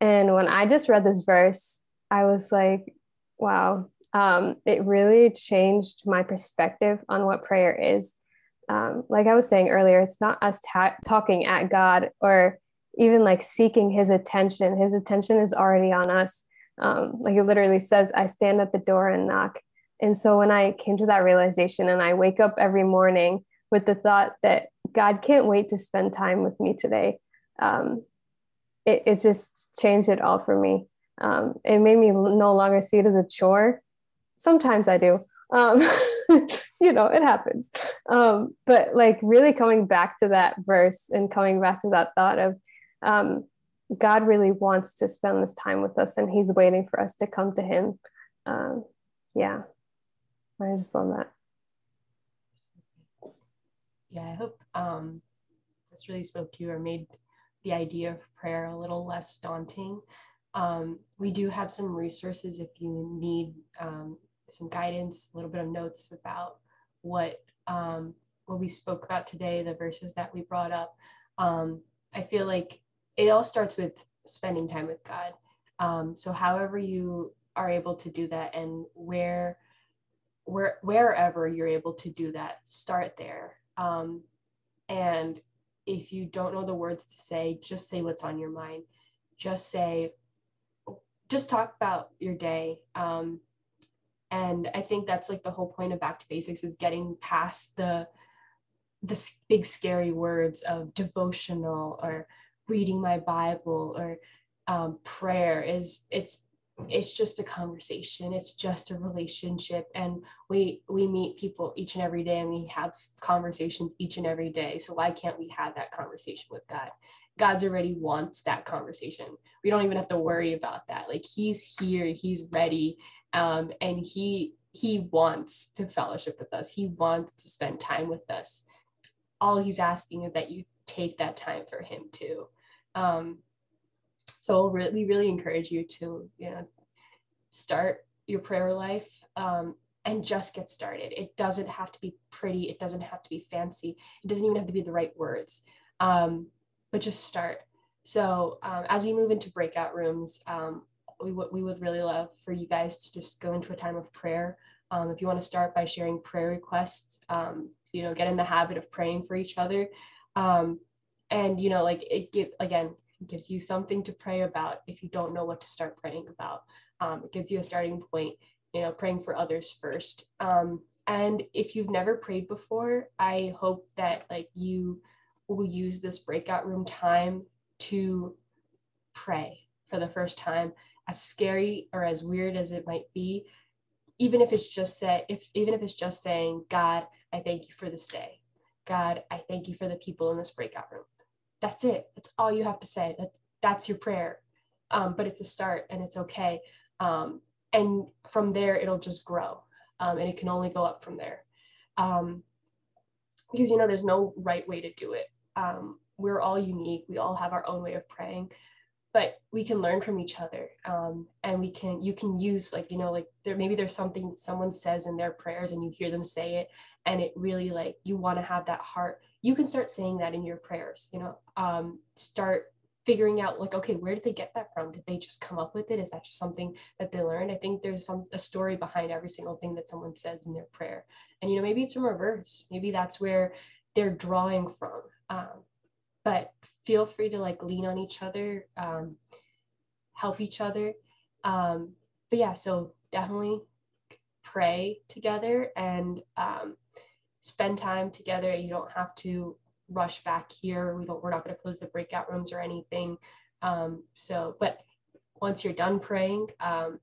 [0.00, 2.94] And when I just read this verse, I was like,
[3.36, 8.14] wow, um, it really changed my perspective on what prayer is.
[8.70, 12.58] Um, like I was saying earlier, it's not us ta- talking at God or
[12.96, 14.80] even like seeking his attention.
[14.80, 16.46] His attention is already on us.
[16.80, 19.58] Um, like it literally says, I stand at the door and knock.
[20.00, 23.86] And so when I came to that realization and I wake up every morning with
[23.86, 27.18] the thought that God can't wait to spend time with me today,
[27.60, 28.04] um,
[28.86, 30.86] it, it just changed it all for me.
[31.20, 33.82] Um, it made me no longer see it as a chore.
[34.36, 35.20] Sometimes I do.
[35.52, 35.80] Um,
[36.80, 37.70] you know, it happens.
[38.08, 42.38] Um, but like really coming back to that verse and coming back to that thought
[42.38, 42.56] of
[43.02, 43.44] um,
[43.96, 47.26] God really wants to spend this time with us and he's waiting for us to
[47.26, 47.98] come to him.
[48.44, 48.84] Um,
[49.34, 49.62] yeah,
[50.60, 51.30] I just love that.
[54.10, 55.20] Yeah, I hope um,
[55.90, 57.06] this really spoke to you or made
[57.64, 60.00] the idea of prayer a little less daunting.
[60.54, 64.16] Um, we do have some resources if you need um,
[64.50, 66.58] some guidance, a little bit of notes about
[67.02, 68.14] what um,
[68.46, 70.96] what we spoke about today, the verses that we brought up.
[71.36, 71.82] Um,
[72.14, 72.80] I feel like
[73.16, 73.92] it all starts with
[74.26, 75.34] spending time with God.
[75.78, 79.58] Um, so however you are able to do that and where
[80.44, 83.57] where wherever you're able to do that, start there.
[83.78, 84.22] Um,
[84.88, 85.40] and
[85.86, 88.82] if you don't know the words to say, just say what's on your mind.
[89.38, 90.12] Just say,
[91.30, 92.80] just talk about your day.
[92.94, 93.40] Um,
[94.30, 97.76] and I think that's like the whole point of back to basics is getting past
[97.76, 98.08] the
[99.02, 102.26] the big scary words of devotional or
[102.66, 104.18] reading my Bible or
[104.66, 106.38] um, prayer is it's
[106.88, 112.04] it's just a conversation it's just a relationship and we we meet people each and
[112.04, 115.74] every day and we have conversations each and every day so why can't we have
[115.74, 116.90] that conversation with god?
[117.38, 119.26] God's already wants that conversation.
[119.62, 122.98] We don't even have to worry about that like he's here he's ready
[123.32, 128.28] um, and he he wants to fellowship with us he wants to spend time with
[128.30, 128.62] us.
[129.40, 132.46] All he's asking is that you take that time for him too.
[132.94, 133.38] Um,
[134.40, 136.66] so we really encourage you to you know
[137.50, 139.74] start your prayer life um,
[140.04, 141.12] and just get started.
[141.18, 142.64] It doesn't have to be pretty.
[142.64, 143.96] It doesn't have to be fancy.
[144.22, 145.62] It doesn't even have to be the right words.
[146.00, 146.46] Um,
[146.92, 147.58] but just start.
[148.04, 150.82] So um, as we move into breakout rooms um,
[151.20, 153.96] we, w- we would really love for you guys to just go into a time
[153.96, 154.56] of prayer.
[154.90, 158.36] Um, if you want to start by sharing prayer requests um, you know get in
[158.36, 159.88] the habit of praying for each other.
[161.30, 162.94] And you know like it give again
[163.26, 166.62] gives you something to pray about if you don't know what to start praying about.
[167.00, 168.34] Um, it gives you a starting point
[168.72, 170.26] you know praying for others first.
[170.40, 175.00] Um, and if you've never prayed before i hope that like you
[175.48, 177.42] will use this breakout room time
[177.78, 178.36] to
[179.14, 179.58] pray
[179.88, 180.72] for the first time
[181.08, 183.46] as scary or as weird as it might be
[184.18, 187.74] even if it's just say if even if it's just saying god i thank you
[187.74, 188.38] for this day.
[188.86, 191.04] God i thank you for the people in this breakout room
[191.60, 192.08] that's it.
[192.14, 193.14] That's all you have to say.
[193.18, 193.32] That
[193.62, 194.38] that's your prayer.
[194.90, 196.60] Um, but it's a start and it's okay.
[197.00, 197.40] Um,
[197.72, 199.62] and from there it'll just grow.
[200.00, 201.42] Um, and it can only go up from there.
[201.96, 202.42] Um,
[203.50, 205.30] because you know there's no right way to do it.
[205.56, 207.04] Um, we're all unique.
[207.08, 208.50] We all have our own way of praying
[209.12, 210.68] but we can learn from each other.
[210.84, 214.34] Um, and we can you can use like you know like there maybe there's something
[214.36, 216.68] someone says in their prayers and you hear them say it
[217.06, 220.34] and it really like you want to have that heart you can start saying that
[220.34, 222.66] in your prayers you know um, start
[223.08, 224.92] figuring out like okay where did they get that from?
[224.92, 225.98] Did they just come up with it?
[225.98, 227.50] Is that just something that they learned?
[227.50, 230.68] I think there's some a story behind every single thing that someone says in their
[230.72, 231.06] prayer.
[231.40, 232.66] And you know maybe it's from a verse.
[232.70, 233.54] Maybe that's where
[233.94, 235.00] they're drawing from.
[235.30, 235.64] Um,
[236.22, 236.52] but
[236.84, 239.16] feel free to like lean on each other um,
[240.12, 240.92] help each other.
[241.44, 241.92] Um,
[242.28, 243.60] but yeah so definitely
[244.42, 246.76] pray together and um,
[247.48, 249.56] spend time together you don't have to
[249.88, 250.94] rush back here.
[250.94, 253.16] We don't, we're not going to close the breakout rooms or anything.
[253.62, 254.80] Um, so, but
[255.40, 257.00] once you're done praying, um,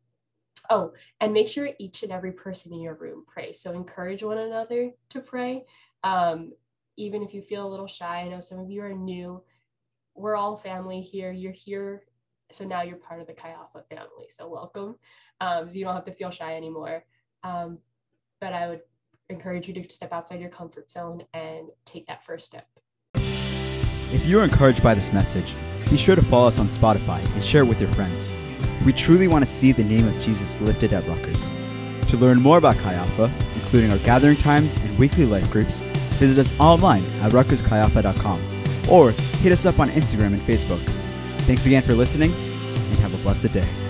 [0.70, 3.60] oh, and make sure each and every person in your room prays.
[3.60, 5.66] So encourage one another to pray.
[6.04, 6.54] Um,
[6.98, 9.42] even if you feel a little shy, I know some of you are new.
[10.14, 11.32] We're all family here.
[11.32, 12.04] You're here.
[12.52, 14.28] So now you're part of the Chi Alpha family.
[14.30, 14.96] So welcome.
[15.42, 17.04] Um, so you don't have to feel shy anymore.
[17.44, 17.80] Um,
[18.40, 18.82] but I would
[19.30, 22.68] encourage you to step outside your comfort zone and take that first step.
[23.16, 25.54] If you are encouraged by this message,
[25.90, 28.34] be sure to follow us on Spotify and share it with your friends.
[28.86, 31.50] We truly want to see the name of Jesus lifted at Rutgers.
[32.10, 35.82] To learn more about Chi Alpha, including our gathering times and weekly life groups,
[36.20, 38.42] visit us online at rutgerschialpha.com
[38.90, 40.80] or hit us up on Instagram and Facebook.
[41.42, 43.85] Thanks again for listening and have a blessed day.